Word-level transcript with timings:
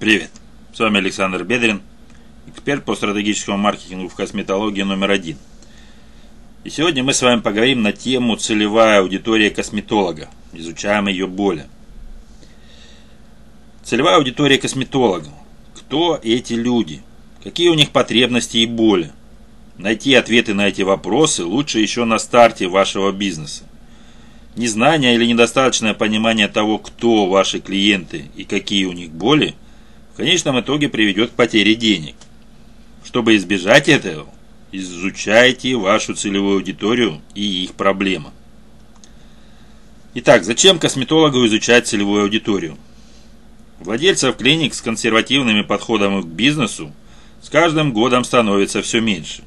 Привет, 0.00 0.30
с 0.74 0.80
вами 0.80 0.98
Александр 0.98 1.44
Бедрин, 1.44 1.80
эксперт 2.48 2.84
по 2.84 2.96
стратегическому 2.96 3.56
маркетингу 3.56 4.08
в 4.08 4.16
косметологии 4.16 4.82
номер 4.82 5.12
один. 5.12 5.38
И 6.64 6.68
сегодня 6.68 7.04
мы 7.04 7.14
с 7.14 7.22
вами 7.22 7.40
поговорим 7.40 7.82
на 7.82 7.92
тему 7.92 8.34
целевая 8.34 9.00
аудитория 9.00 9.50
косметолога, 9.50 10.28
изучаем 10.52 11.06
ее 11.06 11.28
боли. 11.28 11.66
Целевая 13.84 14.16
аудитория 14.16 14.58
косметолога. 14.58 15.28
Кто 15.76 16.18
эти 16.20 16.54
люди? 16.54 17.00
Какие 17.44 17.68
у 17.68 17.74
них 17.74 17.90
потребности 17.90 18.58
и 18.58 18.66
боли? 18.66 19.12
Найти 19.78 20.12
ответы 20.14 20.54
на 20.54 20.66
эти 20.66 20.82
вопросы 20.82 21.44
лучше 21.44 21.78
еще 21.78 22.04
на 22.04 22.18
старте 22.18 22.66
вашего 22.66 23.12
бизнеса. 23.12 23.62
Незнание 24.56 25.14
или 25.14 25.24
недостаточное 25.24 25.94
понимание 25.94 26.48
того, 26.48 26.78
кто 26.78 27.26
ваши 27.26 27.60
клиенты 27.60 28.24
и 28.36 28.42
какие 28.44 28.86
у 28.86 28.92
них 28.92 29.10
боли, 29.10 29.54
конечном 30.16 30.60
итоге 30.60 30.88
приведет 30.88 31.30
к 31.30 31.34
потере 31.34 31.74
денег. 31.74 32.14
Чтобы 33.04 33.36
избежать 33.36 33.88
этого, 33.88 34.26
изучайте 34.72 35.76
вашу 35.76 36.14
целевую 36.14 36.56
аудиторию 36.56 37.20
и 37.34 37.64
их 37.64 37.74
проблемы. 37.74 38.30
Итак, 40.14 40.44
зачем 40.44 40.78
косметологу 40.78 41.44
изучать 41.46 41.86
целевую 41.86 42.22
аудиторию? 42.22 42.76
Владельцев 43.80 44.36
клиник 44.36 44.74
с 44.74 44.80
консервативными 44.80 45.62
подходами 45.62 46.22
к 46.22 46.26
бизнесу 46.26 46.92
с 47.42 47.48
каждым 47.48 47.92
годом 47.92 48.24
становится 48.24 48.80
все 48.82 49.00
меньше. 49.00 49.42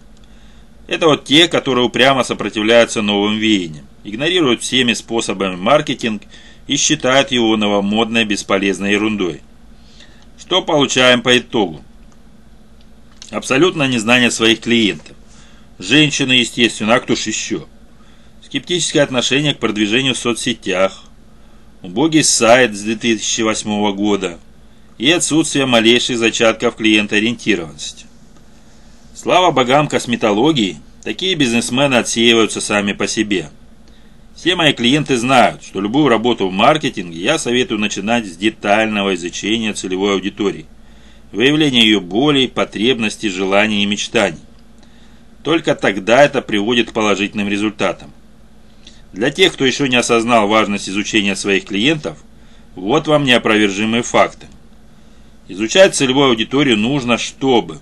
Это 0.88 1.08
вот 1.08 1.26
те, 1.26 1.48
которые 1.48 1.86
упрямо 1.86 2.24
сопротивляются 2.24 3.02
новым 3.02 3.38
веяниям 3.38 3.88
игнорируют 4.08 4.62
всеми 4.62 4.94
способами 4.94 5.56
маркетинг 5.56 6.24
и 6.66 6.78
считают 6.78 7.32
его 7.32 7.56
новомодной 7.58 8.26
бесполезной 8.26 8.92
ерундой. 8.92 9.42
Что 10.48 10.62
получаем 10.62 11.24
по 11.24 11.38
итогу? 11.38 11.84
Абсолютное 13.32 13.90
незнание 13.90 14.32
своих 14.32 14.62
клиентов. 14.62 15.14
Женщины, 15.78 16.32
естественно, 16.32 16.96
а 16.96 17.02
кто 17.02 17.18
ж 17.18 17.28
еще? 17.28 17.66
Скептическое 18.46 19.04
отношение 19.04 19.54
к 19.54 19.60
продвижению 19.60 20.16
в 20.16 20.18
соцсетях. 20.18 21.04
Убогий 21.82 22.24
сайт 22.24 22.78
с 22.78 22.82
2008 22.82 23.94
года. 23.94 24.40
И 24.98 25.12
отсутствие 25.12 25.66
малейших 25.66 26.18
зачатков 26.18 26.78
клиентоориентированности. 26.78 28.06
Слава 29.14 29.52
богам 29.52 29.90
косметологии, 29.90 30.80
такие 31.04 31.36
бизнесмены 31.36 31.96
отсеиваются 31.96 32.62
сами 32.62 32.94
по 32.94 33.06
себе– 33.06 33.50
все 34.38 34.56
мои 34.56 34.72
клиенты 34.72 35.18
знают, 35.18 35.64
что 35.64 35.82
любую 35.82 36.10
работу 36.10 36.48
в 36.48 36.52
маркетинге 36.52 37.20
я 37.20 37.40
советую 37.40 37.80
начинать 37.80 38.28
с 38.28 38.38
детального 38.38 39.16
изучения 39.16 39.74
целевой 39.74 40.14
аудитории, 40.14 40.68
выявления 41.32 41.82
ее 41.82 42.00
болей, 42.00 42.48
потребностей, 42.48 43.30
желаний 43.30 43.82
и 43.82 43.88
мечтаний. 43.88 44.38
Только 45.44 45.74
тогда 45.74 46.24
это 46.24 46.44
приводит 46.44 46.92
к 46.92 46.94
положительным 46.94 47.50
результатам. 47.50 48.14
Для 49.12 49.32
тех, 49.32 49.54
кто 49.54 49.66
еще 49.66 49.90
не 49.90 49.96
осознал 49.96 50.48
важность 50.48 50.88
изучения 50.88 51.36
своих 51.36 51.66
клиентов, 51.66 52.20
вот 52.76 53.08
вам 53.08 53.24
неопровержимые 53.24 54.04
факты. 54.04 54.46
Изучать 55.48 55.96
целевую 55.96 56.28
аудиторию 56.28 56.78
нужно, 56.78 57.18
чтобы, 57.18 57.80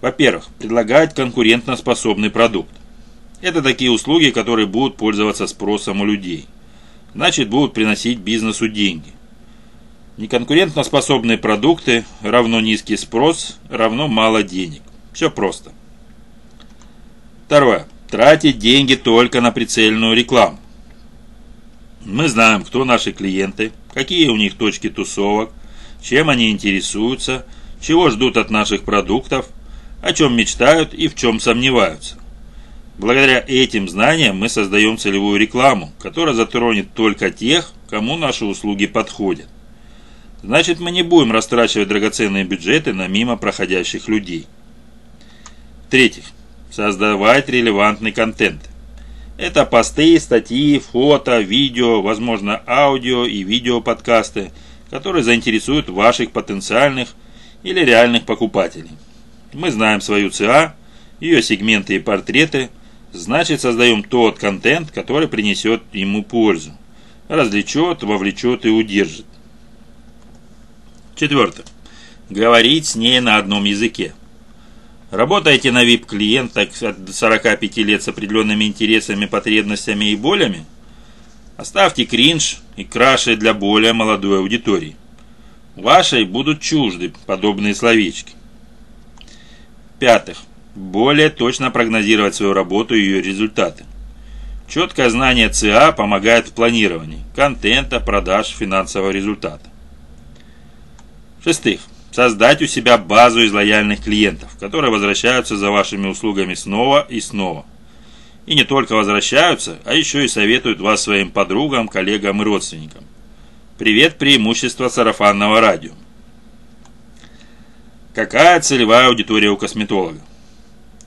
во-первых, 0.00 0.48
предлагать 0.58 1.14
конкурентоспособный 1.14 2.30
продукт. 2.30 2.75
Это 3.40 3.62
такие 3.62 3.90
услуги, 3.90 4.30
которые 4.30 4.66
будут 4.66 4.96
пользоваться 4.96 5.46
спросом 5.46 6.00
у 6.00 6.04
людей. 6.04 6.46
Значит, 7.14 7.48
будут 7.48 7.74
приносить 7.74 8.18
бизнесу 8.18 8.68
деньги. 8.68 9.12
Неконкурентоспособные 10.16 11.36
продукты 11.36 12.04
равно 12.22 12.60
низкий 12.60 12.96
спрос, 12.96 13.58
равно 13.68 14.08
мало 14.08 14.42
денег. 14.42 14.82
Все 15.12 15.30
просто. 15.30 15.72
Второе. 17.46 17.86
Тратить 18.10 18.58
деньги 18.58 18.94
только 18.94 19.40
на 19.40 19.50
прицельную 19.50 20.16
рекламу. 20.16 20.58
Мы 22.04 22.28
знаем, 22.28 22.64
кто 22.64 22.84
наши 22.84 23.12
клиенты, 23.12 23.72
какие 23.92 24.28
у 24.28 24.36
них 24.36 24.54
точки 24.54 24.88
тусовок, 24.88 25.50
чем 26.00 26.30
они 26.30 26.50
интересуются, 26.50 27.44
чего 27.80 28.10
ждут 28.10 28.36
от 28.36 28.50
наших 28.50 28.84
продуктов, 28.84 29.48
о 30.02 30.12
чем 30.12 30.36
мечтают 30.36 30.94
и 30.94 31.08
в 31.08 31.14
чем 31.14 31.40
сомневаются. 31.40 32.16
Благодаря 32.98 33.44
этим 33.46 33.88
знаниям 33.90 34.38
мы 34.38 34.48
создаем 34.48 34.96
целевую 34.96 35.38
рекламу, 35.38 35.92
которая 35.98 36.34
затронет 36.34 36.94
только 36.94 37.30
тех, 37.30 37.72
кому 37.90 38.16
наши 38.16 38.46
услуги 38.46 38.86
подходят. 38.86 39.48
Значит, 40.42 40.80
мы 40.80 40.90
не 40.90 41.02
будем 41.02 41.32
растрачивать 41.32 41.88
драгоценные 41.88 42.44
бюджеты 42.44 42.94
на 42.94 43.06
мимо 43.06 43.36
проходящих 43.36 44.08
людей. 44.08 44.46
В-третьих, 45.86 46.24
создавать 46.70 47.50
релевантный 47.50 48.12
контент. 48.12 48.62
Это 49.36 49.66
посты, 49.66 50.18
статьи, 50.18 50.78
фото, 50.78 51.40
видео, 51.40 52.00
возможно, 52.00 52.62
аудио 52.66 53.26
и 53.26 53.42
видео 53.42 53.82
подкасты, 53.82 54.52
которые 54.88 55.22
заинтересуют 55.22 55.90
ваших 55.90 56.30
потенциальных 56.30 57.10
или 57.62 57.80
реальных 57.80 58.24
покупателей. 58.24 58.92
Мы 59.52 59.70
знаем 59.70 60.00
свою 60.00 60.30
ЦА, 60.30 60.74
ее 61.20 61.42
сегменты 61.42 61.96
и 61.96 61.98
портреты– 61.98 62.70
Значит, 63.16 63.62
создаем 63.62 64.02
тот 64.02 64.38
контент, 64.38 64.90
который 64.90 65.26
принесет 65.26 65.82
ему 65.92 66.22
пользу. 66.22 66.72
Развлечет, 67.28 68.02
вовлечет 68.02 68.66
и 68.66 68.68
удержит. 68.68 69.24
Четвертое. 71.16 71.64
Говорить 72.28 72.86
с 72.86 72.94
ней 72.94 73.20
на 73.20 73.36
одном 73.38 73.64
языке. 73.64 74.12
Работаете 75.10 75.72
на 75.72 75.82
VIP-клиентах 75.82 76.82
от 76.82 77.14
45 77.14 77.76
лет 77.78 78.02
с 78.02 78.08
определенными 78.08 78.64
интересами, 78.64 79.24
потребностями 79.24 80.10
и 80.10 80.16
болями? 80.16 80.66
Оставьте 81.56 82.04
кринж 82.04 82.58
и 82.76 82.84
краши 82.84 83.36
для 83.36 83.54
более 83.54 83.94
молодой 83.94 84.40
аудитории. 84.40 84.94
Вашей 85.74 86.24
будут 86.24 86.60
чужды 86.60 87.14
подобные 87.24 87.74
словечки. 87.74 88.34
Пятых 89.98 90.36
более 90.76 91.30
точно 91.30 91.70
прогнозировать 91.70 92.34
свою 92.34 92.52
работу 92.52 92.94
и 92.94 93.00
ее 93.00 93.22
результаты. 93.22 93.84
Четкое 94.68 95.10
знание 95.10 95.48
ЦА 95.48 95.92
помогает 95.92 96.48
в 96.48 96.52
планировании 96.52 97.24
контента, 97.34 97.98
продаж, 97.98 98.48
финансового 98.48 99.10
результата. 99.10 99.64
Шестых. 101.42 101.80
Создать 102.12 102.62
у 102.62 102.66
себя 102.66 102.96
базу 102.96 103.42
из 103.42 103.52
лояльных 103.52 104.02
клиентов, 104.02 104.56
которые 104.58 104.90
возвращаются 104.90 105.56
за 105.56 105.70
вашими 105.70 106.08
услугами 106.08 106.54
снова 106.54 107.06
и 107.08 107.20
снова. 107.20 107.66
И 108.46 108.54
не 108.54 108.64
только 108.64 108.94
возвращаются, 108.94 109.78
а 109.84 109.92
еще 109.92 110.24
и 110.24 110.28
советуют 110.28 110.80
вас 110.80 111.02
своим 111.02 111.30
подругам, 111.30 111.88
коллегам 111.88 112.40
и 112.40 112.44
родственникам. 112.44 113.04
Привет, 113.78 114.16
преимущество 114.16 114.88
сарафанного 114.88 115.60
радио. 115.60 115.92
Какая 118.14 118.60
целевая 118.60 119.08
аудитория 119.08 119.50
у 119.50 119.58
косметолога? 119.58 120.20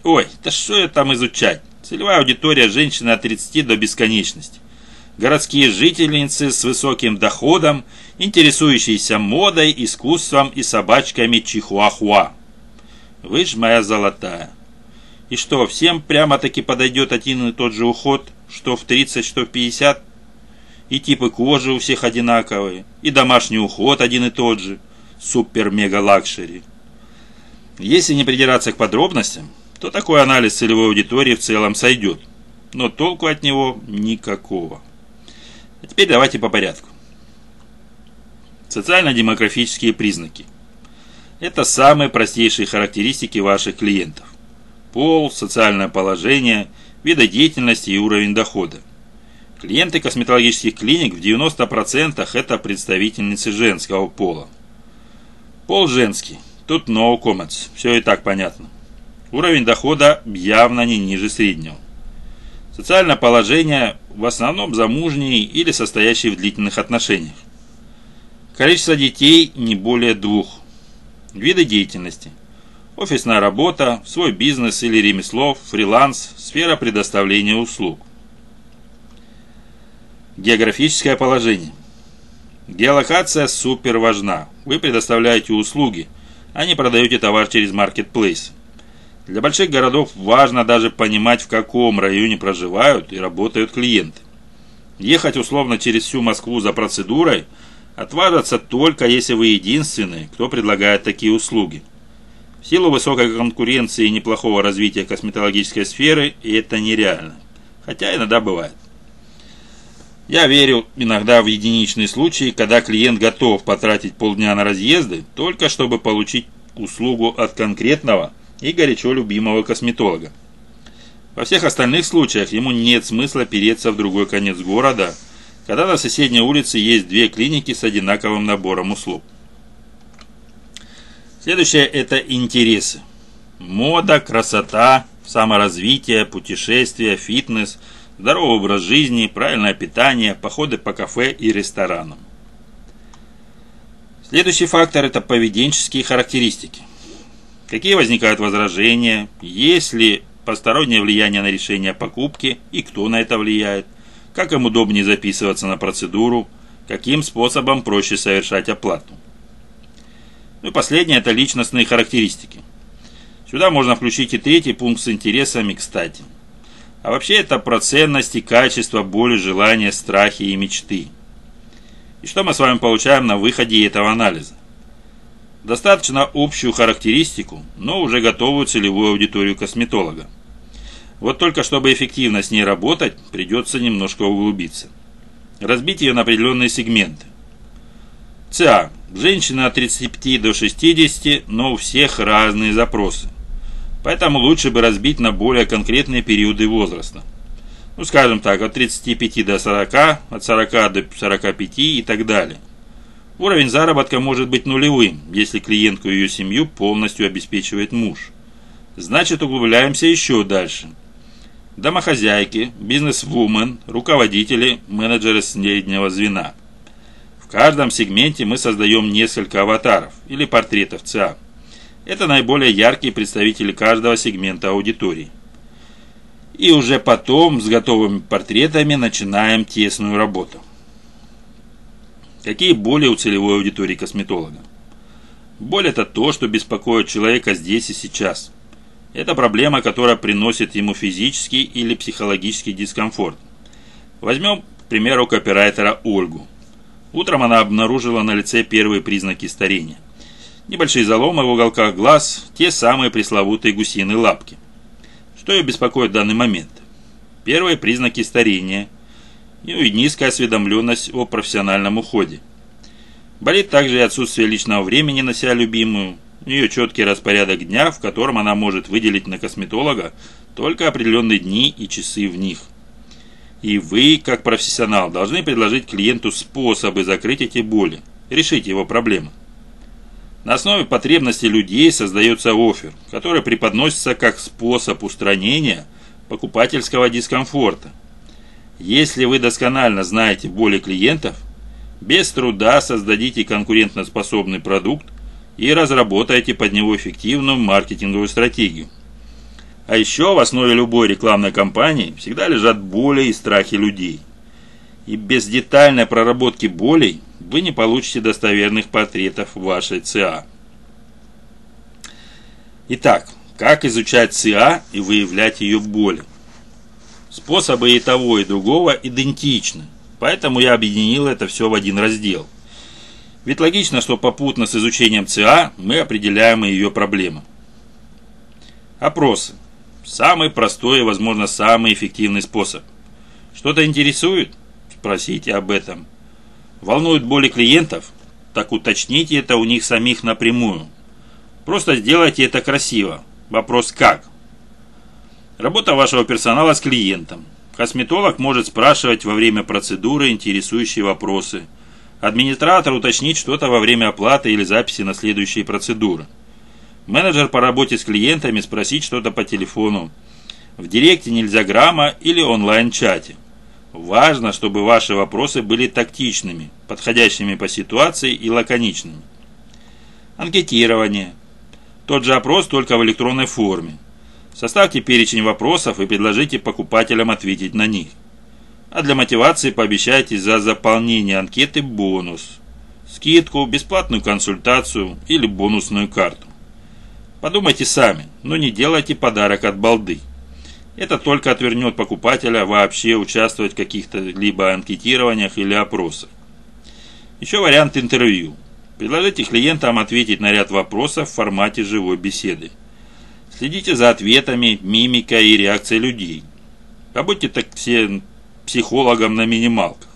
Ой, 0.03 0.27
да 0.43 0.49
что 0.49 0.77
я 0.77 0.87
там 0.87 1.13
изучать? 1.13 1.61
Целевая 1.83 2.19
аудитория 2.19 2.69
женщины 2.69 3.09
от 3.09 3.21
30 3.21 3.67
до 3.67 3.75
бесконечности. 3.75 4.59
Городские 5.17 5.69
жительницы 5.69 6.51
с 6.51 6.63
высоким 6.63 7.17
доходом, 7.17 7.83
интересующиеся 8.17 9.19
модой, 9.19 9.73
искусством 9.75 10.49
и 10.55 10.63
собачками 10.63 11.39
чихуахуа. 11.39 12.31
Вы 13.23 13.43
ж 13.43 13.55
моя 13.55 13.83
золотая. 13.83 14.51
И 15.29 15.35
что, 15.35 15.67
всем 15.67 16.01
прямо-таки 16.01 16.61
подойдет 16.61 17.11
один 17.11 17.49
и 17.49 17.51
тот 17.51 17.73
же 17.73 17.85
уход, 17.85 18.29
что 18.49 18.77
в 18.77 18.83
30, 18.85 19.25
что 19.25 19.41
в 19.41 19.49
50? 19.49 20.01
И 20.89 20.99
типы 21.01 21.29
кожи 21.29 21.73
у 21.73 21.79
всех 21.79 22.05
одинаковые, 22.05 22.85
и 23.01 23.11
домашний 23.11 23.59
уход 23.59 23.99
один 23.99 24.23
и 24.23 24.29
тот 24.29 24.61
же. 24.61 24.79
Супер-мега- 25.19 26.07
luxury. 26.07 26.63
Если 27.77 28.13
не 28.13 28.23
придираться 28.23 28.71
к 28.71 28.77
подробностям, 28.77 29.49
то 29.79 29.91
такой 29.91 30.21
анализ 30.21 30.55
целевой 30.55 30.87
аудитории 30.87 31.35
в 31.35 31.39
целом 31.39 31.73
сойдет. 31.73 32.19
Но 32.73 32.89
толку 32.89 33.27
от 33.27 33.43
него 33.43 33.79
никакого. 33.87 34.81
А 35.81 35.87
теперь 35.87 36.07
давайте 36.07 36.37
по 36.37 36.49
порядку. 36.49 36.89
Социально-демографические 38.67 39.93
признаки. 39.93 40.45
Это 41.39 41.63
самые 41.63 42.09
простейшие 42.09 42.67
характеристики 42.67 43.39
ваших 43.39 43.77
клиентов. 43.77 44.25
Пол, 44.91 45.31
социальное 45.31 45.87
положение, 45.87 46.67
виды 47.03 47.27
деятельности 47.27 47.91
и 47.91 47.97
уровень 47.97 48.35
дохода. 48.35 48.77
Клиенты 49.61 49.99
косметологических 49.99 50.75
клиник 50.75 51.15
в 51.15 51.19
90% 51.19 52.29
это 52.33 52.57
представительницы 52.57 53.51
женского 53.51 54.07
пола. 54.07 54.47
Пол 55.65 55.87
женский. 55.87 56.39
Тут 56.67 56.87
no 56.89 57.19
comments. 57.19 57.69
Все 57.75 57.95
и 57.95 58.01
так 58.01 58.23
понятно. 58.23 58.69
Уровень 59.31 59.65
дохода 59.65 60.21
явно 60.25 60.85
не 60.85 60.97
ниже 60.97 61.29
среднего. 61.29 61.77
Социальное 62.75 63.15
положение 63.15 63.97
в 64.15 64.25
основном 64.25 64.73
замужние 64.73 65.41
или 65.41 65.71
состоящие 65.71 66.31
в 66.31 66.37
длительных 66.37 66.77
отношениях. 66.77 67.35
Количество 68.57 68.95
детей 68.95 69.51
не 69.55 69.75
более 69.75 70.15
двух. 70.15 70.59
Виды 71.33 71.63
деятельности. 71.63 72.31
Офисная 72.95 73.39
работа, 73.39 74.01
свой 74.05 74.31
бизнес 74.31 74.83
или 74.83 74.97
ремесло, 74.97 75.53
фриланс, 75.53 76.33
сфера 76.37 76.75
предоставления 76.75 77.55
услуг. 77.55 77.99
Географическое 80.37 81.15
положение. 81.15 81.71
Геолокация 82.67 83.47
супер 83.47 83.99
важна. 83.99 84.49
Вы 84.65 84.79
предоставляете 84.79 85.53
услуги, 85.53 86.07
а 86.53 86.65
не 86.65 86.75
продаете 86.75 87.19
товар 87.19 87.47
через 87.47 87.71
маркетплейс. 87.71 88.53
Для 89.29 89.41
больших 89.41 89.69
городов 89.69 90.09
важно 90.15 90.65
даже 90.65 90.89
понимать, 90.89 91.43
в 91.43 91.47
каком 91.47 91.99
районе 91.99 92.35
проживают 92.35 93.13
и 93.13 93.19
работают 93.19 93.71
клиенты. 93.71 94.19
Ехать 94.97 95.37
условно 95.37 95.77
через 95.77 96.05
всю 96.05 96.23
Москву 96.23 96.59
за 96.61 96.73
процедурой 96.73 97.45
отважиться 97.95 98.57
только 98.57 99.05
если 99.05 99.35
вы 99.35 99.47
единственный, 99.49 100.29
кто 100.33 100.49
предлагает 100.49 101.03
такие 101.03 101.31
услуги. 101.31 101.83
В 102.63 102.65
силу 102.65 102.89
высокой 102.89 103.31
конкуренции 103.31 104.07
и 104.07 104.09
неплохого 104.09 104.63
развития 104.63 105.05
косметологической 105.05 105.85
сферы 105.85 106.33
это 106.43 106.79
нереально. 106.79 107.35
Хотя 107.85 108.15
иногда 108.15 108.41
бывает. 108.41 108.73
Я 110.27 110.47
верю 110.47 110.87
иногда 110.95 111.43
в 111.43 111.45
единичные 111.45 112.07
случаи, 112.07 112.49
когда 112.49 112.81
клиент 112.81 113.19
готов 113.19 113.63
потратить 113.63 114.15
полдня 114.15 114.55
на 114.55 114.63
разъезды, 114.63 115.23
только 115.35 115.69
чтобы 115.69 115.99
получить 115.99 116.47
услугу 116.75 117.35
от 117.37 117.53
конкретного 117.53 118.33
и 118.61 118.71
горячо 118.71 119.13
любимого 119.13 119.63
косметолога. 119.63 120.31
Во 121.35 121.45
всех 121.45 121.63
остальных 121.63 122.05
случаях 122.05 122.51
ему 122.51 122.71
нет 122.71 123.05
смысла 123.05 123.45
переться 123.45 123.91
в 123.91 123.97
другой 123.97 124.25
конец 124.25 124.57
города, 124.57 125.15
когда 125.67 125.85
на 125.85 125.97
соседней 125.97 126.41
улице 126.41 126.77
есть 126.77 127.07
две 127.07 127.29
клиники 127.29 127.73
с 127.73 127.83
одинаковым 127.83 128.45
набором 128.45 128.91
услуг. 128.91 129.23
Следующее– 131.41 131.85
это 131.87 132.17
интересы. 132.17 133.01
Мода, 133.59 134.19
красота, 134.19 135.05
саморазвитие, 135.25 136.25
путешествия, 136.25 137.15
фитнес– 137.15 137.79
здоровый 138.19 138.57
образ 138.57 138.81
жизни, 138.81 139.27
правильное 139.27 139.73
питание, 139.73 140.35
походы 140.35 140.77
по 140.77 140.93
кафе 140.93 141.31
и 141.31 141.51
ресторанам. 141.51 142.19
Следующий 144.27 144.67
фактор– 144.67 145.05
это 145.05 145.21
поведенческие 145.21 146.03
характеристики. 146.03 146.81
Какие 147.69 147.93
возникают 147.93 148.39
возражения, 148.39 149.29
есть 149.41 149.93
ли 149.93 150.23
постороннее 150.45 151.01
влияние 151.01 151.41
на 151.41 151.51
решение 151.51 151.93
покупки 151.93 152.59
и 152.71 152.81
кто 152.81 153.07
на 153.09 153.21
это 153.21 153.37
влияет, 153.37 153.85
как 154.33 154.51
им 154.53 154.65
удобнее 154.65 155.03
записываться 155.03 155.67
на 155.67 155.77
процедуру, 155.77 156.47
каким 156.87 157.21
способом 157.21 157.83
проще 157.83 158.17
совершать 158.17 158.69
оплату. 158.69 159.13
Ну 160.61 160.69
и 160.69 160.73
последнее– 160.73 161.17
это 161.19 161.31
личностные 161.31 161.85
характеристики. 161.85 162.59
Сюда 163.49 163.69
можно 163.69 163.95
включить 163.95 164.33
и 164.33 164.37
третий 164.37 164.73
пункт 164.73 165.01
с 165.01 165.07
интересами 165.07 165.73
кстати– 165.73 166.23
а 167.01 167.11
вообще 167.11 167.35
это 167.35 167.59
про 167.59 167.79
ценности, 167.79 168.41
качество, 168.41 169.03
боли, 169.03 169.35
желания, 169.35 169.91
страхи 169.91 170.43
и 170.43 170.55
мечты. 170.55 171.07
И 172.21 172.27
что 172.27 172.43
мы 172.43 172.53
с 172.53 172.59
вами 172.59 172.77
получаем 172.77 173.25
на 173.25 173.37
выходе 173.37 173.85
этого 173.85 174.11
анализа? 174.11 174.55
Достаточно 175.63 176.29
общую 176.33 176.71
характеристику, 176.71 177.63
но 177.77 178.01
уже 178.01 178.21
готовую 178.21 178.65
целевую 178.65 179.11
аудиторию 179.11 179.57
косметолога. 179.57 180.27
Вот 181.19 181.37
только 181.37 181.63
чтобы 181.63 181.91
эффективно 181.91 182.41
с 182.41 182.49
ней 182.49 182.63
работать, 182.63 183.17
придется 183.31 183.79
немножко 183.79 184.21
углубиться. 184.23 184.87
Разбить 185.59 186.01
ее 186.01 186.13
на 186.13 186.21
определенные 186.21 186.69
сегменты. 186.69 187.25
ЦА. 188.49 188.89
Женщина 189.13 189.65
от 189.65 189.73
35 189.73 190.41
до 190.41 190.53
60, 190.53 191.47
но 191.47 191.73
у 191.73 191.75
всех 191.75 192.19
разные 192.19 192.73
запросы. 192.73 193.27
Поэтому 194.03 194.39
лучше 194.39 194.71
бы 194.71 194.81
разбить 194.81 195.19
на 195.19 195.31
более 195.31 195.65
конкретные 195.65 196.21
периоды 196.21 196.67
возраста. 196.67 197.23
Ну, 197.97 198.05
скажем 198.05 198.39
так, 198.39 198.61
от 198.61 198.73
35 198.73 199.45
до 199.45 199.59
40, 199.59 199.93
от 200.29 200.43
40 200.43 200.71
до 200.93 201.05
45 201.17 201.79
и 201.79 202.01
так 202.01 202.25
далее. 202.25 202.59
Уровень 203.39 203.69
заработка 203.69 204.19
может 204.19 204.49
быть 204.49 204.65
нулевым, 204.65 205.21
если 205.31 205.59
клиентку 205.59 206.09
и 206.09 206.13
ее 206.13 206.27
семью 206.27 206.67
полностью 206.67 207.25
обеспечивает 207.25 207.93
муж. 207.93 208.31
Значит, 208.97 209.41
углубляемся 209.41 210.07
еще 210.07 210.43
дальше. 210.43 210.89
Домохозяйки, 211.77 212.73
бизнес-вумен, 212.77 213.79
руководители, 213.87 214.81
менеджеры 214.89 215.41
среднего 215.41 216.09
звена. 216.09 216.53
В 217.41 217.47
каждом 217.47 217.91
сегменте 217.91 218.43
мы 218.43 218.57
создаем 218.57 219.09
несколько 219.09 219.61
аватаров 219.61 220.13
или 220.27 220.43
портретов 220.43 221.03
ЦА. 221.03 221.37
Это 222.03 222.27
наиболее 222.27 222.71
яркие 222.71 223.13
представители 223.13 223.71
каждого 223.71 224.17
сегмента 224.17 224.71
аудитории. 224.71 225.29
И 226.57 226.71
уже 226.71 226.99
потом 226.99 227.61
с 227.61 227.69
готовыми 227.69 228.19
портретами 228.19 228.95
начинаем 228.95 229.63
тесную 229.63 230.17
работу. 230.17 230.61
Какие 232.43 232.71
боли 232.71 233.07
у 233.07 233.15
целевой 233.15 233.55
аудитории 233.55 233.95
косметолога? 233.95 234.57
Боль– 235.59 235.87
это 235.89 236.05
то, 236.05 236.31
что 236.31 236.47
беспокоит 236.47 237.07
человека 237.07 237.53
здесь 237.53 237.89
и 237.89 237.93
сейчас. 237.93 238.51
Это 239.13 239.35
проблема, 239.35 239.81
которая 239.81 240.15
приносит 240.15 240.75
ему 240.75 240.93
физический 240.93 241.63
или 241.63 241.95
психологический 241.95 242.71
дискомфорт. 242.71 243.37
Возьмем, 244.21 244.61
к 244.61 244.89
примеру, 244.89 245.27
копирайтера 245.27 245.99
Ольгу. 246.03 246.47
Утром 247.11 247.43
она 247.43 247.59
обнаружила 247.59 248.21
на 248.21 248.35
лице 248.35 248.63
первые 248.63 249.01
признаки 249.01 249.47
старения. 249.47 249.97
Небольшие 250.67 251.03
заломы 251.03 251.43
в 251.43 251.49
уголках 251.49 251.95
глаз, 251.95 252.51
те 252.53 252.71
самые 252.71 253.09
пресловутые 253.09 253.73
гусиные 253.73 254.15
лапки. 254.15 254.57
Что 255.37 255.51
ее 255.51 255.63
беспокоит 255.63 256.11
в 256.11 256.13
данный 256.13 256.35
момент? 256.35 256.69
Первые 257.43 257.75
признаки 257.75 258.21
старения 258.21 258.87
и 259.63 259.91
низкая 259.91 260.29
осведомленность 260.29 261.13
о 261.13 261.25
профессиональном 261.25 261.97
уходе. 261.97 262.39
Болит 263.39 263.69
также 263.69 263.97
и 263.97 264.01
отсутствие 264.01 264.47
личного 264.47 264.83
времени 264.83 265.21
на 265.21 265.33
себя 265.33 265.53
любимую, 265.53 266.17
у 266.45 266.49
нее 266.49 266.69
четкий 266.69 267.03
распорядок 267.03 267.67
дня, 267.67 267.91
в 267.91 267.99
котором 267.99 268.37
она 268.37 268.55
может 268.55 268.87
выделить 268.87 269.27
на 269.27 269.37
косметолога 269.37 270.13
только 270.55 270.87
определенные 270.87 271.39
дни 271.39 271.73
и 271.77 271.87
часы 271.87 272.27
в 272.27 272.37
них. 272.37 272.59
И 273.61 273.77
вы, 273.77 274.21
как 274.23 274.43
профессионал, 274.43 275.09
должны 275.09 275.43
предложить 275.43 275.85
клиенту 275.85 276.31
способы 276.31 277.03
закрыть 277.03 277.41
эти 277.41 277.59
боли, 277.59 278.01
решить 278.29 278.67
его 278.67 278.85
проблемы. 278.85 279.31
На 280.45 280.53
основе 280.53 280.85
потребностей 280.85 281.49
людей 281.49 281.91
создается 281.91 282.53
офер, 282.53 282.93
который 283.11 283.41
преподносится 283.41 284.15
как 284.15 284.39
способ 284.39 285.03
устранения 285.03 285.85
покупательского 286.29 287.09
дискомфорта. 287.09 287.91
Если 288.79 289.25
вы 289.25 289.39
досконально 289.39 290.03
знаете 290.03 290.47
боли 290.47 290.79
клиентов, 290.79 291.35
без 291.99 292.31
труда 292.31 292.79
создадите 292.79 293.43
конкурентоспособный 293.43 294.61
продукт 294.61 295.05
и 295.57 295.73
разработаете 295.73 296.53
под 296.53 296.71
него 296.71 296.95
эффективную 296.95 297.57
маркетинговую 297.57 298.29
стратегию. 298.29 298.87
А 299.85 299.97
еще 299.97 300.33
в 300.33 300.39
основе 300.39 300.73
любой 300.73 301.09
рекламной 301.09 301.51
кампании 301.51 302.13
всегда 302.17 302.47
лежат 302.47 302.81
боли 302.81 303.23
и 303.23 303.33
страхи 303.33 303.75
людей. 303.75 304.21
И 305.05 305.17
без 305.17 305.47
детальной 305.47 306.05
проработки 306.05 306.67
болей 306.67 307.21
вы 307.39 307.61
не 307.61 307.73
получите 307.73 308.21
достоверных 308.21 308.85
портретов 308.85 309.55
вашей 309.55 309.99
ЦА. 309.99 310.45
Итак, 312.87 313.27
как 313.57 313.83
изучать 313.83 314.33
ЦА 314.33 314.83
и 314.93 315.01
выявлять 315.01 315.59
ее 315.59 315.79
боли? 315.79 316.23
Способы 317.39 317.91
и 317.91 318.01
того, 318.01 318.37
и 318.37 318.43
другого 318.43 318.91
идентичны, 318.91 319.85
поэтому 320.19 320.59
я 320.59 320.73
объединил 320.73 321.25
это 321.25 321.47
все 321.47 321.69
в 321.69 321.73
один 321.73 321.97
раздел. 321.97 322.45
Ведь 323.45 323.61
логично, 323.61 324.01
что 324.01 324.17
попутно 324.17 324.65
с 324.65 324.75
изучением 324.75 325.25
ЦА 325.25 325.71
мы 325.77 325.99
определяем 325.99 326.65
и 326.65 326.69
ее 326.69 326.91
проблемы. 326.91 327.43
Опросы. 328.99 329.53
Самый 330.03 330.49
простой 330.49 330.99
и, 330.99 331.03
возможно, 331.03 331.47
самый 331.47 331.93
эффективный 331.93 332.41
способ. 332.41 332.83
Что-то 333.55 333.85
интересует? 333.85 334.51
Спросите 334.91 335.55
об 335.55 335.71
этом. 335.71 336.07
Волнуют 336.81 337.23
боли 337.23 337.47
клиентов? 337.47 338.11
Так 338.53 338.73
уточните 338.73 339.37
это 339.37 339.55
у 339.55 339.63
них 339.63 339.85
самих 339.85 340.23
напрямую. 340.23 340.87
Просто 341.63 341.95
сделайте 341.95 342.43
это 342.43 342.59
красиво. 342.59 343.23
Вопрос 343.49 343.93
как? 343.93 344.25
Работа 345.59 345.93
вашего 345.93 346.23
персонала 346.23 346.73
с 346.73 346.79
клиентом. 346.79 347.43
Косметолог 347.75 348.39
может 348.39 348.67
спрашивать 348.67 349.25
во 349.25 349.33
время 349.33 349.63
процедуры 349.63 350.29
интересующие 350.29 351.03
вопросы. 351.03 351.63
Администратор 352.21 352.93
уточнить 352.93 353.35
что-то 353.35 353.67
во 353.67 353.81
время 353.81 354.07
оплаты 354.07 354.53
или 354.53 354.63
записи 354.63 355.01
на 355.01 355.13
следующие 355.13 355.65
процедуры. 355.65 356.27
Менеджер 357.07 357.49
по 357.49 357.59
работе 357.59 357.97
с 357.97 358.05
клиентами 358.05 358.61
спросить 358.61 359.03
что-то 359.03 359.31
по 359.31 359.43
телефону. 359.43 360.11
В 360.77 360.87
директе 360.87 361.29
нельзя 361.29 361.65
грамма 361.65 362.15
или 362.21 362.41
онлайн-чате. 362.41 363.35
Важно, 363.91 364.53
чтобы 364.53 364.85
ваши 364.85 365.13
вопросы 365.13 365.61
были 365.61 365.87
тактичными, 365.87 366.69
подходящими 366.87 367.55
по 367.55 367.67
ситуации 367.67 368.31
и 368.33 368.49
лаконичными. 368.49 369.21
Анкетирование. 370.37 371.33
Тот 372.05 372.23
же 372.23 372.35
опрос, 372.35 372.67
только 372.67 372.97
в 372.97 373.03
электронной 373.03 373.45
форме. 373.45 373.97
Составьте 374.59 374.99
перечень 374.99 375.41
вопросов 375.41 376.01
и 376.01 376.05
предложите 376.05 376.59
покупателям 376.59 377.31
ответить 377.31 377.73
на 377.73 377.87
них. 377.87 378.07
А 378.91 379.01
для 379.01 379.15
мотивации 379.15 379.71
пообещайте 379.71 380.37
за 380.37 380.59
заполнение 380.59 381.39
анкеты 381.39 381.81
бонус. 381.81 382.59
Скидку, 383.09 383.65
бесплатную 383.65 384.21
консультацию 384.21 385.17
или 385.29 385.47
бонусную 385.47 386.09
карту. 386.09 386.45
Подумайте 387.39 387.85
сами, 387.85 388.25
но 388.43 388.57
не 388.57 388.69
делайте 388.69 389.15
подарок 389.15 389.63
от 389.63 389.77
балды. 389.77 390.19
Это 390.97 391.17
только 391.17 391.51
отвернет 391.51 391.95
покупателя 391.95 392.65
вообще 392.65 393.15
участвовать 393.15 393.71
в 393.71 393.77
каких-то 393.77 394.17
либо 394.17 394.73
анкетированиях 394.73 395.57
или 395.57 395.73
опросах. 395.73 396.27
Еще 397.39 397.59
вариант 397.59 397.95
интервью. 397.95 398.57
Предложите 398.97 399.45
клиентам 399.45 399.99
ответить 399.99 400.41
на 400.41 400.51
ряд 400.51 400.69
вопросов 400.69 401.29
в 401.29 401.33
формате 401.33 401.85
живой 401.85 402.17
беседы. 402.17 402.71
Следите 403.57 403.95
за 403.95 404.09
ответами, 404.09 404.79
мимикой 404.81 405.47
и 405.49 405.57
реакцией 405.57 405.99
людей. 405.99 406.43
Побудьте 407.13 407.49
так 407.49 407.67
все 407.75 408.21
психологом 408.65 409.35
на 409.35 409.45
минималках. 409.45 410.07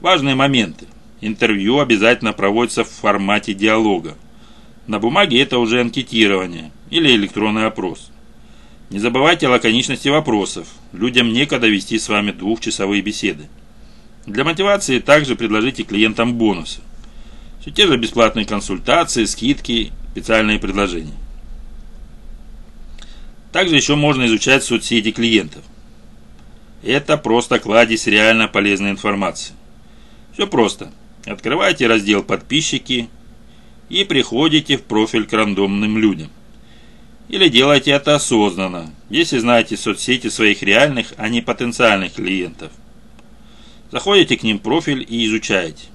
Важные 0.00 0.34
моменты. 0.34 0.86
Интервью 1.20 1.78
обязательно 1.78 2.32
проводится 2.32 2.84
в 2.84 2.90
формате 2.90 3.54
диалога. 3.54 4.16
На 4.86 4.98
бумаге 4.98 5.40
это 5.40 5.58
уже 5.58 5.80
анкетирование 5.80 6.70
или 6.90 7.14
электронный 7.16 7.66
опрос. 7.66 8.10
Не 8.90 8.98
забывайте 9.00 9.48
о 9.48 9.50
лаконичности 9.50 10.08
вопросов. 10.08 10.68
Людям 10.92 11.32
некогда 11.32 11.66
вести 11.66 11.98
с 11.98 12.08
вами 12.08 12.30
двухчасовые 12.30 13.02
беседы. 13.02 13.48
Для 14.26 14.44
мотивации 14.44 15.00
также 15.00 15.34
предложите 15.34 15.82
клиентам 15.82 16.34
бонусы. 16.34 16.80
Все 17.60 17.70
те 17.70 17.86
же 17.86 17.96
бесплатные 17.96 18.46
консультации, 18.46 19.24
скидки, 19.24 19.92
специальные 20.12 20.60
предложения. 20.60 21.14
Также 23.56 23.76
еще 23.76 23.94
можно 23.94 24.26
изучать 24.26 24.64
соцсети 24.64 25.12
клиентов. 25.12 25.64
Это 26.82 27.16
просто 27.16 27.58
кладезь 27.58 28.06
реально 28.06 28.48
полезной 28.48 28.90
информации. 28.90 29.54
Все 30.34 30.46
просто. 30.46 30.92
Открывайте 31.24 31.86
раздел 31.86 32.22
«Подписчики» 32.22 33.08
и 33.88 34.04
приходите 34.04 34.76
в 34.76 34.82
профиль 34.82 35.24
к 35.24 35.32
рандомным 35.32 35.96
людям. 35.96 36.28
Или 37.30 37.48
делайте 37.48 37.92
это 37.92 38.16
осознанно, 38.16 38.92
если 39.08 39.38
знаете 39.38 39.78
соцсети 39.78 40.28
своих 40.28 40.62
реальных, 40.62 41.14
а 41.16 41.30
не 41.30 41.40
потенциальных 41.40 42.12
клиентов. 42.12 42.72
Заходите 43.90 44.36
к 44.36 44.42
ним 44.42 44.58
в 44.58 44.62
профиль 44.62 45.02
и 45.08 45.24
изучаете. 45.24 45.86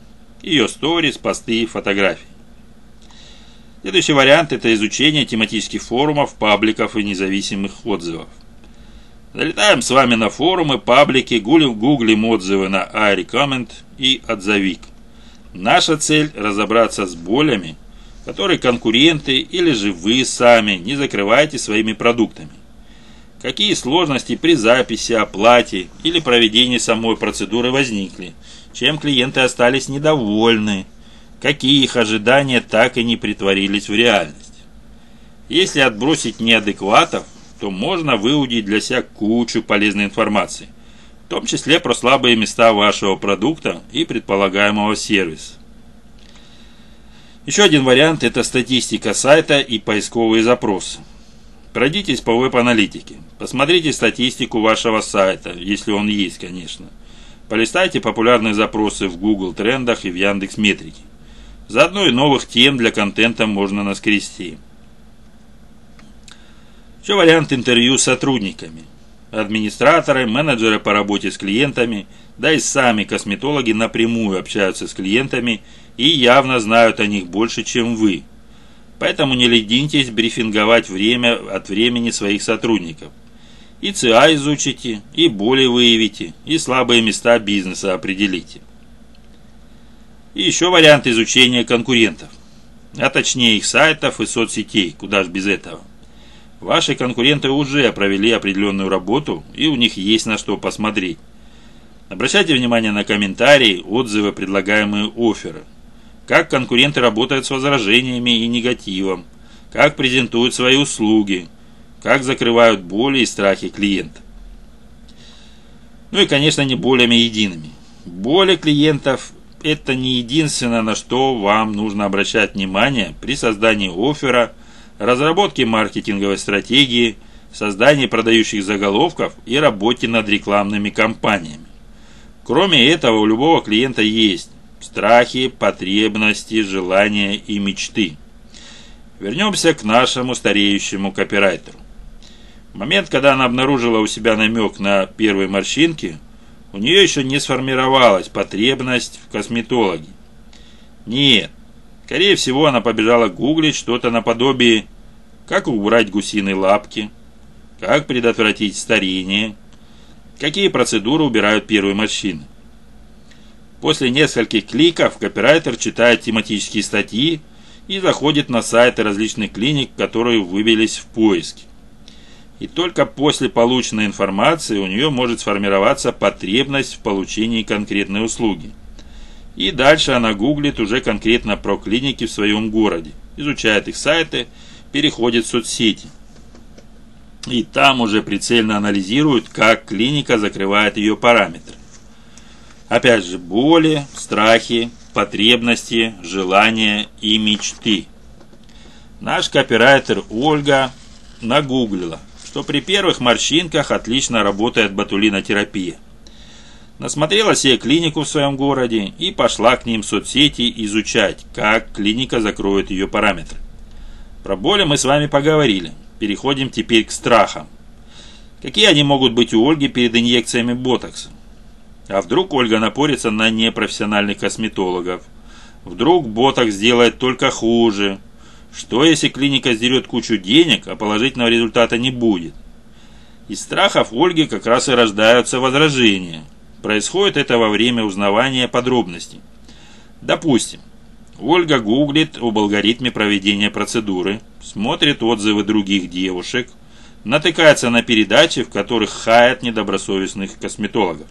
Ее 0.42 0.68
сторис, 0.68 1.20
посты, 1.20 1.68
фотографии. 1.68 2.31
Следующий 3.82 4.14
вариант– 4.14 4.52
это 4.54 4.72
изучение 4.76 5.26
тематических 5.26 5.82
форумов, 5.82 6.36
пабликов 6.36 6.96
и 6.96 7.04
независимых 7.04 7.84
отзывов. 7.84 8.28
Залетаем 9.34 9.82
с 9.82 9.90
вами 9.90 10.14
на 10.14 10.30
форумы, 10.30 10.78
паблики, 10.78 11.40
гуглим 11.40 12.26
отзывы 12.26 12.70
на 12.70 12.88
iRecommend 12.94 13.70
и 13.98 14.22
Отзовик. 14.28 14.82
Наша 15.54 15.98
цель– 15.98 16.32
разобраться 16.36 17.08
с 17.08 17.16
болями, 17.16 17.76
которые 18.24 18.60
конкуренты 18.60 19.38
или 19.38 19.72
же 19.72 19.94
вы 19.94 20.26
сами 20.26 20.74
не 20.74 20.96
закрываете 20.96 21.58
своими 21.58 21.94
продуктами. 21.94 22.52
Какие 23.42 23.74
сложности 23.74 24.36
при 24.36 24.54
записи, 24.54 25.14
оплате 25.14 25.88
или 26.04 26.20
проведении 26.20 26.78
самой 26.78 27.18
процедуры 27.18 27.72
возникли, 27.72 28.34
чем 28.74 29.00
клиенты 29.00 29.40
остались 29.40 29.90
недовольны, 29.90 30.86
какие 31.42 31.84
их 31.84 31.96
ожидания 31.96 32.62
так 32.62 32.98
и 32.98 33.04
не 33.04 33.18
притворились 33.18 33.90
в 33.90 33.94
реальность. 33.94 34.54
Если 35.50 35.80
отбросить 35.80 36.40
неадекватов, 36.40 37.26
то 37.60 37.72
можно 37.72 38.16
выудить 38.16 38.66
для 38.66 38.80
себя 38.80 39.02
кучу 39.02 39.62
полезной 39.62 40.06
информации, 40.06 40.70
в 41.26 41.30
том 41.30 41.46
числе 41.46 41.80
про 41.80 41.94
слабые 41.94 42.36
места 42.36 42.74
вашего 42.74 43.16
продукта 43.16 43.82
и 43.92 44.06
предполагаемого 44.06 44.96
сервиса. 44.96 45.54
Еще 47.46 47.64
один 47.64 47.84
вариант– 47.84 48.24
это 48.24 48.44
статистика 48.44 49.14
сайта 49.14 49.60
и 49.60 49.80
поисковые 49.80 50.44
запросы. 50.44 51.00
Пройдитесь 51.74 52.22
по 52.22 52.38
веб-аналитике. 52.38 53.16
Посмотрите 53.40 53.94
статистику 53.94 54.62
вашего 54.62 55.02
сайта, 55.02 55.52
если 55.52 55.92
он 55.92 56.08
есть, 56.08 56.38
конечно. 56.38 56.88
Полистайте 57.50 58.00
популярные 58.00 58.54
запросы 58.54 59.08
в 59.08 59.18
Google 59.18 59.54
трендах 59.54 60.06
и 60.06 60.12
в 60.12 60.16
Яндекс 60.16 60.58
Метрике. 60.58 61.02
Заодно 61.72 62.06
и 62.06 62.12
новых 62.12 62.50
тем 62.50 62.76
для 62.76 62.92
контента 62.92 63.46
можно 63.48 63.86
наскрести. 63.86 64.58
Еще 67.02 67.14
вариант 67.14 67.54
интервью 67.54 67.98
с 67.98 68.04
сотрудниками. 68.04 68.82
Администраторы, 69.32 70.28
менеджеры 70.28 70.82
по 70.82 70.92
работе 70.92 71.32
с 71.32 71.38
клиентами, 71.38 72.08
да 72.38 72.52
и 72.52 72.60
сами 72.60 73.06
косметологи 73.06 73.72
напрямую 73.72 74.38
общаются 74.38 74.86
с 74.86 74.94
клиентами 74.94 75.62
и 75.96 76.10
явно 76.10 76.60
знают 76.60 77.00
о 77.00 77.08
них 77.08 77.28
больше, 77.28 77.64
чем 77.64 77.96
вы. 77.96 78.24
Поэтому 79.00 79.34
не 79.34 79.48
ленитесь 79.48 80.10
брифинговать 80.10 80.90
время 80.90 81.40
от 81.56 81.70
времени 81.70 82.12
своих 82.12 82.44
сотрудников. 82.44 83.14
И 83.80 83.94
ЦА 83.94 84.36
изучите, 84.36 85.04
и 85.14 85.30
боли 85.30 85.68
выявите, 85.68 86.34
и 86.46 86.58
слабые 86.58 87.02
места 87.02 87.40
бизнеса 87.40 87.94
определите. 87.94 88.60
И 90.34 90.44
еще 90.44 90.70
вариант 90.70 91.08
изучения 91.08 91.64
конкурентов. 91.64 92.30
А 92.98 93.10
точнее 93.10 93.58
их 93.58 93.66
сайтов 93.66 94.20
и 94.20 94.26
соцсетей, 94.26 94.96
куда 94.98 95.24
ж 95.24 95.28
без 95.28 95.48
этого. 95.48 95.82
Ваши 96.60 96.96
конкуренты 96.96 97.50
уже 97.50 97.92
провели 97.92 98.32
определенную 98.32 98.90
работу, 98.90 99.44
и 99.54 99.68
у 99.68 99.76
них 99.76 99.98
есть 99.98 100.26
на 100.26 100.38
что 100.38 100.58
посмотреть. 100.58 101.18
Обращайте 102.10 102.54
внимание 102.54 102.92
на 102.92 103.04
комментарии, 103.04 103.82
отзывы, 103.86 104.32
предлагаемые 104.32 105.12
офферы 105.16 105.64
как 106.32 106.50
конкуренты 106.50 107.02
работают 107.02 107.46
с 107.46 107.50
возражениями 107.50 108.32
и 108.32 108.48
негативом, 108.48 109.26
как 109.70 109.98
презентуют 109.98 110.54
свои 110.54 110.78
услуги, 110.78 111.50
как 112.02 112.24
закрывают 112.24 112.80
боли 112.80 113.20
и 113.20 113.26
страхи 113.26 113.68
клиента. 113.68 114.22
Ну 116.12 116.22
и, 116.22 116.28
конечно, 116.28 116.62
не 116.62 116.76
болями 116.76 117.16
едиными. 117.16 117.72
Боли 118.06 118.56
клиентов– 118.56 119.34
это 119.64 119.96
не 119.96 120.16
единственное, 120.16 120.82
на 120.82 120.96
что 120.96 121.36
вам 121.36 121.74
нужно 121.74 122.06
обращать 122.06 122.56
внимание 122.56 123.16
при 123.22 123.36
создании 123.36 123.90
оффера, 123.90 124.54
разработке 125.00 125.66
маркетинговой 125.66 126.38
стратегии, 126.38 127.18
создании 127.54 128.06
продающих 128.06 128.64
заголовков 128.64 129.34
и 129.46 129.58
работе 129.58 130.08
над 130.08 130.28
рекламными 130.30 130.90
кампаниями. 130.90 131.66
Кроме 132.44 132.88
этого, 132.88 133.20
у 133.20 133.26
любого 133.26 133.62
клиента 133.62 134.02
есть 134.02 134.50
страхи, 134.80 135.48
потребности, 135.48 136.62
желания 136.62 137.36
и 137.36 137.60
мечты. 137.60 138.18
Вернемся 139.20 139.74
к 139.74 139.84
нашему 139.84 140.34
стареющему 140.34 141.12
копирайтеру. 141.12 141.78
В 142.74 142.78
момент, 142.78 143.10
когда 143.10 143.34
она 143.34 143.46
обнаружила 143.46 144.00
у 144.00 144.08
себя 144.08 144.36
намек 144.36 144.80
на 144.80 145.06
первые 145.06 145.48
морщинки, 145.48 146.18
у 146.74 146.78
нее 146.78 147.04
еще 147.04 147.24
не 147.24 147.40
сформировалась 147.40 148.30
потребность 148.30 149.20
в 149.26 149.32
косметологе. 149.32 150.08
Нет, 151.06 151.52
скорее 152.06 152.36
всего 152.36 152.68
она 152.68 152.82
побежала 152.82 153.28
гуглить 153.28 153.76
что-то 153.76 154.10
наподобие 154.10 154.86
«Как 155.48 155.68
убрать 155.68 156.10
гусиные 156.10 156.56
лапки», 156.56 157.10
«Как 157.80 158.08
предотвратить 158.08 158.78
старение», 158.78 159.56
«Какие 160.40 160.70
процедуры 160.70 161.24
убирают 161.24 161.68
первые 161.68 161.94
морщины». 161.94 162.44
После 163.82 164.12
нескольких 164.12 164.68
кликов 164.68 165.18
копирайтер 165.18 165.76
читает 165.76 166.22
тематические 166.22 166.84
статьи 166.84 167.42
и 167.88 168.00
заходит 168.00 168.48
на 168.48 168.62
сайты 168.62 169.04
различных 169.04 169.52
клиник, 169.52 169.90
которые 169.98 170.42
выбились 170.42 170.98
в 170.98 171.06
поиске. 171.08 171.64
И 172.62 172.68
только 172.68 173.08
после 173.08 173.50
полученной 173.50 174.06
информации 174.06 174.78
у 174.78 174.86
нее 174.86 175.10
может 175.10 175.40
сформироваться 175.40 176.12
потребность 176.12 176.94
в 176.94 177.00
получении 177.00 177.64
конкретной 177.64 178.24
услуги. 178.24 178.72
И 179.56 179.72
дальше 179.72 180.12
она 180.12 180.36
гуглит 180.36 180.80
уже 180.80 181.02
конкретно 181.02 181.58
про 181.58 181.76
клиники 181.78 182.28
в 182.28 182.32
своем 182.32 182.70
городе, 182.70 183.14
изучает 183.36 183.88
их 183.88 183.96
сайты, 183.96 184.46
переходит 184.92 185.46
в 185.46 185.48
соцсети. 185.48 186.08
И 187.48 187.64
там 187.64 188.00
уже 188.00 188.22
прицельно 188.22 188.78
анализирует, 188.78 189.50
как 189.50 189.86
клиника 189.86 190.38
закрывает 190.38 190.98
ее 190.98 191.18
параметры. 191.18 191.74
Опять 192.90 193.26
же, 193.26 193.40
боли, 193.40 194.06
страхи, 194.14 194.92
потребности, 195.16 196.14
желания 196.22 197.08
и 197.22 197.40
мечты. 197.40 198.06
Наш 199.20 199.50
копирайтер 199.50 200.24
Ольга 200.30 200.92
нагуглила, 201.42 202.20
что 202.52 202.64
при 202.64 202.82
первых 202.82 203.22
морщинках 203.22 203.92
отлично 203.92 204.44
работает 204.44 204.92
ботулинотерапия. 204.92 205.96
Насмотрела 207.00 207.56
себе 207.56 207.78
клинику 207.78 208.24
в 208.24 208.28
своем 208.28 208.58
городе 208.58 209.14
и 209.18 209.32
пошла 209.32 209.78
к 209.78 209.86
ним 209.86 210.02
в 210.02 210.06
соцсети 210.06 210.70
изучать, 210.84 211.46
как 211.56 211.94
клиника 211.94 212.42
закроет 212.42 212.92
ее 212.92 213.08
параметры. 213.08 213.58
Про 214.44 214.58
боли 214.58 214.84
мы 214.84 214.98
с 214.98 215.06
вами 215.06 215.28
поговорили. 215.28 215.94
Переходим 216.20 216.70
теперь 216.70 217.06
к 217.06 217.12
страхам. 217.12 217.68
Какие 218.62 218.88
они 218.88 219.04
могут 219.04 219.32
быть 219.32 219.54
у 219.54 219.66
Ольги 219.66 219.88
перед 219.88 220.14
инъекциями 220.14 220.74
ботокса? 220.74 221.30
А 222.10 222.22
вдруг 222.22 222.54
Ольга 222.54 222.80
напорится 222.80 223.32
на 223.32 223.50
непрофессиональных 223.50 224.40
косметологов? 224.40 225.24
Вдруг 225.86 226.28
ботокс 226.28 226.74
сделает 226.74 227.18
только 227.18 227.50
хуже? 227.50 228.20
Что 228.74 229.04
если 229.04 229.28
клиника 229.28 229.74
сдерет 229.74 230.08
кучу 230.08 230.38
денег, 230.38 230.88
а 230.88 230.96
положительного 230.96 231.50
результата 231.50 231.98
не 231.98 232.10
будет? 232.10 232.54
Из 233.48 233.62
страхов 233.62 234.14
Ольги 234.14 234.46
как 234.46 234.66
раз 234.66 234.88
и 234.88 234.94
рождаются 234.94 235.60
возражения. 235.60 236.44
Происходит 236.82 237.38
это 237.38 237.58
во 237.58 237.70
время 237.70 238.04
узнавания 238.04 238.68
подробностей. 238.68 239.42
Допустим, 240.22 240.80
Ольга 241.40 241.80
гуглит 241.80 242.38
об 242.40 242.58
алгоритме 242.58 243.12
проведения 243.12 243.70
процедуры, 243.70 244.42
смотрит 244.62 245.22
отзывы 245.22 245.64
других 245.64 246.10
девушек, 246.10 246.70
натыкается 247.24 247.90
на 247.90 248.04
передачи, 248.04 248.64
в 248.64 248.70
которых 248.70 249.10
хаят 249.10 249.64
недобросовестных 249.64 250.58
косметологов. 250.60 251.28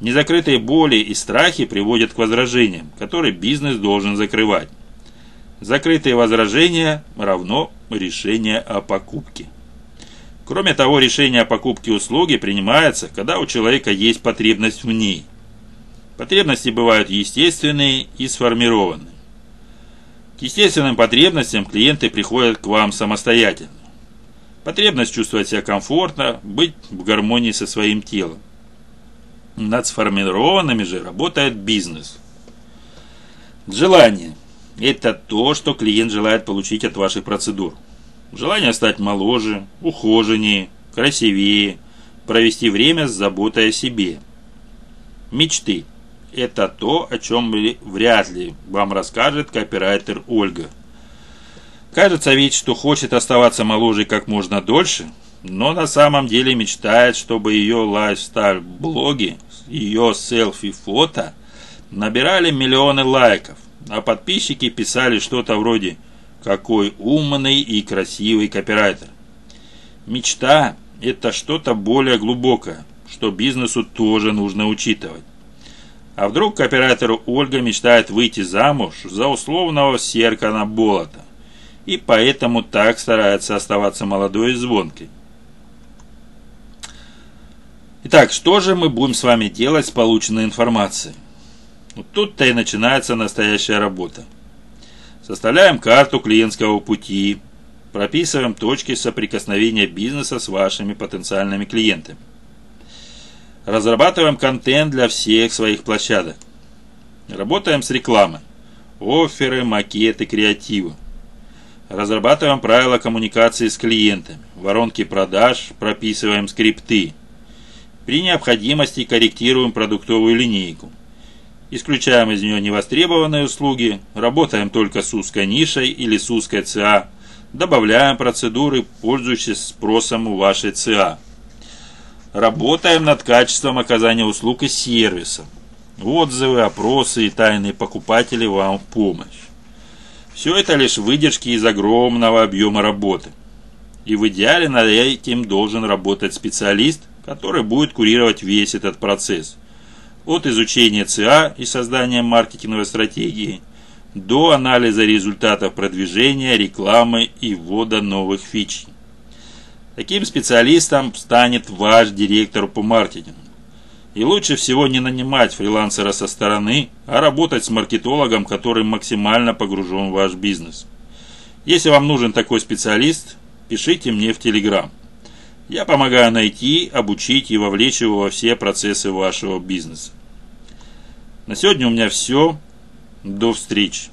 Незакрытые 0.00 0.58
боли 0.58 0.96
и 0.96 1.12
страхи 1.14 1.64
приводят 1.64 2.14
к 2.14 2.18
возражениям, 2.18 2.90
которые 2.98 3.32
бизнес 3.32 3.76
должен 3.76 4.16
закрывать. 4.16 4.68
Закрытые 5.60 6.14
возражения 6.14 7.04
равно 7.16 7.70
решение 7.90 8.58
о 8.58 8.80
покупке. 8.80 9.46
Кроме 10.46 10.72
того, 10.72 10.98
решение 10.98 11.42
о 11.42 11.44
покупке 11.44 11.92
услуги 11.92 12.36
принимается, 12.36 13.08
когда 13.14 13.38
у 13.38 13.46
человека 13.46 13.90
есть 13.90 14.22
потребность 14.22 14.84
в 14.84 14.90
ней. 14.90 15.24
Потребности 16.16 16.70
бывают 16.70 17.10
естественные 17.10 18.06
и 18.16 18.26
сформированные. 18.26 19.14
К 20.38 20.42
естественным 20.42 20.96
потребностям 20.96 21.66
клиенты 21.66 22.08
приходят 22.08 22.58
к 22.58 22.66
вам 22.66 22.90
самостоятельно. 22.90 23.70
Потребность 24.64 25.14
чувствовать 25.14 25.48
себя 25.48 25.60
комфортно, 25.60 26.40
быть 26.42 26.74
в 26.90 27.04
гармонии 27.04 27.52
со 27.52 27.66
своим 27.66 28.00
телом. 28.02 28.38
Над 29.56 29.86
сформированными 29.86 30.84
же 30.84 31.02
работает 31.02 31.54
бизнес. 31.54 32.18
Желание– 33.66 34.34
это 34.80 35.12
то, 35.12 35.54
что 35.54 35.74
клиент 35.74 36.10
желает 36.10 36.44
получить 36.44 36.84
от 36.84 36.96
ваших 36.96 37.24
процедур. 37.24 37.74
Желание 38.32 38.72
стать 38.72 38.98
моложе, 38.98 39.66
ухоженнее, 39.82 40.68
красивее, 40.94 41.78
провести 42.26 42.70
время 42.70 43.06
с 43.06 43.12
заботой 43.12 43.68
о 43.68 43.72
себе. 43.72 44.18
Мечты– 45.30 45.84
это 46.34 46.68
то, 46.68 47.06
о 47.10 47.18
чем 47.18 47.52
вряд 47.82 48.30
ли 48.30 48.54
вам 48.68 48.92
расскажет 48.92 49.50
копирайтер 49.50 50.22
Ольга. 50.26 50.70
Кажется 51.92 52.34
ведь, 52.34 52.54
что 52.54 52.74
хочет 52.74 53.12
оставаться 53.12 53.64
моложе 53.64 54.04
как 54.04 54.28
можно 54.28 54.60
дольше, 54.62 55.10
но 55.42 55.72
на 55.72 55.86
самом 55.86 56.26
деле 56.28 56.54
мечтает, 56.54 57.16
чтобы 57.16 57.54
ее 57.54 57.78
лайфстайл-блоги, 57.78 59.38
ее 59.66 60.14
селфи-фото 60.14 61.34
набирали 61.90 62.50
миллионы 62.50 63.02
лайков, 63.02 63.58
а 63.88 64.00
подписчики 64.00 64.68
писали 64.68 65.18
что-то 65.18 65.56
вроде– 65.56 65.96
какой 66.42 66.94
умный 66.98 67.60
и 67.60 67.82
красивый 67.82 68.48
копирайтер. 68.48 69.08
Мечта– 70.06 70.76
это 71.02 71.32
что-то 71.32 71.74
более 71.74 72.18
глубокое, 72.18 72.84
что 73.08 73.30
бизнесу 73.30 73.84
тоже 73.84 74.32
нужно 74.32 74.66
учитывать. 74.66 75.22
А 76.16 76.28
вдруг 76.28 76.56
копирайтеру 76.56 77.22
Ольга 77.26 77.60
мечтает 77.60 78.10
выйти 78.10 78.42
замуж 78.42 78.94
за 79.04 79.26
условного 79.26 79.98
Серкана 79.98 80.66
Болота, 80.66 81.24
и 81.86 81.96
поэтому 81.96 82.62
так 82.62 82.98
старается 82.98 83.56
оставаться 83.56 84.06
молодой 84.06 84.52
и 84.52 84.56
звонкой. 84.56 85.08
Итак, 88.04 88.32
что 88.32 88.60
же 88.60 88.74
мы 88.74 88.88
будем 88.88 89.14
с 89.14 89.22
вами 89.22 89.48
делать 89.48 89.86
с 89.86 89.90
полученной 89.90 90.44
информацией? 90.44 91.14
Вот 92.00 92.06
тут-то 92.12 92.46
и 92.46 92.54
начинается 92.54 93.14
настоящая 93.14 93.76
работа. 93.76 94.24
Составляем 95.22 95.78
карту 95.78 96.18
клиентского 96.18 96.80
пути, 96.80 97.40
прописываем 97.92 98.54
точки 98.54 98.94
соприкосновения 98.94 99.86
бизнеса 99.86 100.38
с 100.38 100.48
вашими 100.48 100.94
потенциальными 100.94 101.66
клиентами. 101.66 102.16
Разрабатываем 103.66 104.38
контент 104.38 104.92
для 104.92 105.08
всех 105.08 105.52
своих 105.52 105.82
площадок. 105.82 106.36
Работаем 107.28 107.82
с 107.82 107.90
рекламой. 107.90 108.40
Оферы, 108.98 109.62
макеты, 109.62 110.24
креативы. 110.24 110.94
Разрабатываем 111.90 112.60
правила 112.60 112.96
коммуникации 112.96 113.68
с 113.68 113.76
клиентами. 113.76 114.38
Воронки 114.56 115.04
продаж, 115.04 115.72
прописываем 115.78 116.48
скрипты. 116.48 117.12
При 118.06 118.22
необходимости 118.22 119.04
корректируем 119.04 119.72
продуктовую 119.72 120.34
линейку. 120.34 120.90
Исключаем 121.72 122.32
из 122.32 122.42
нее 122.42 122.60
невостребованные 122.60 123.44
услуги, 123.44 124.00
работаем 124.14 124.70
только 124.70 125.02
с 125.02 125.14
узкой 125.14 125.46
нишей 125.46 125.88
или 125.88 126.18
с 126.18 126.28
узкой 126.28 126.62
ЦА, 126.62 127.08
добавляем 127.52 128.16
процедуры, 128.16 128.84
пользующиеся 129.00 129.68
спросом 129.68 130.26
у 130.26 130.36
вашей 130.36 130.72
ЦА. 130.72 131.20
Работаем 132.32 133.04
над 133.04 133.22
качеством 133.22 133.78
оказания 133.78 134.24
услуг 134.24 134.64
и 134.64 134.68
сервиса. 134.68 135.44
Отзывы, 136.02 136.62
опросы 136.62 137.26
и 137.26 137.30
тайные 137.30 137.72
покупатели 137.72 138.46
вам 138.46 138.78
в 138.78 138.82
помощь. 138.82 139.46
Все 140.34 140.56
это 140.56 140.74
лишь 140.74 140.98
выдержки 140.98 141.50
из 141.50 141.64
огромного 141.64 142.42
объема 142.42 142.82
работы. 142.82 143.30
И 144.04 144.16
в 144.16 144.26
идеале 144.26 144.68
над 144.68 144.86
этим 144.86 145.44
должен 145.44 145.84
работать 145.84 146.34
специалист, 146.34 147.02
который 147.24 147.62
будет 147.62 147.92
курировать 147.92 148.42
весь 148.42 148.74
этот 148.74 148.98
процесс– 148.98 149.56
от 150.30 150.46
изучения 150.46 151.04
ЦА 151.04 151.54
и 151.56 151.64
создания 151.64 152.22
маркетинговой 152.22 152.86
стратегии 152.86 153.60
до 154.14 154.52
анализа 154.52 155.04
результатов 155.04 155.74
продвижения, 155.74 156.56
рекламы 156.56 157.30
и 157.40 157.56
ввода 157.56 158.00
новых 158.00 158.40
фич. 158.40 158.84
Таким 159.96 160.24
специалистом 160.24 161.12
станет 161.16 161.68
ваш 161.68 162.10
директор 162.10 162.68
по 162.68 162.80
маркетингу. 162.80 163.40
И 164.14 164.22
лучше 164.22 164.54
всего 164.54 164.86
не 164.86 165.00
нанимать 165.00 165.52
фрилансера 165.52 166.12
со 166.12 166.28
стороны, 166.28 166.90
а 167.06 167.20
работать 167.20 167.64
с 167.64 167.70
маркетологом, 167.70 168.44
который 168.44 168.84
максимально 168.84 169.52
погружен 169.52 170.10
в 170.10 170.12
ваш 170.12 170.34
бизнес. 170.34 170.86
Если 171.64 171.90
вам 171.90 172.06
нужен 172.06 172.32
такой 172.32 172.60
специалист, 172.60 173.36
пишите 173.68 174.12
мне 174.12 174.32
в 174.32 174.38
Телеграм. 174.38 174.92
Я 175.68 175.84
помогаю 175.84 176.30
найти, 176.30 176.88
обучить 176.92 177.50
и 177.50 177.58
вовлечь 177.58 178.00
его 178.00 178.20
во 178.20 178.30
все 178.30 178.54
процессы 178.54 179.10
вашего 179.10 179.58
бизнеса. 179.58 180.12
На 181.50 181.56
сегодня 181.56 181.88
у 181.88 181.90
меня 181.90 182.08
все. 182.08 182.56
До 183.24 183.52
встречи. 183.52 184.10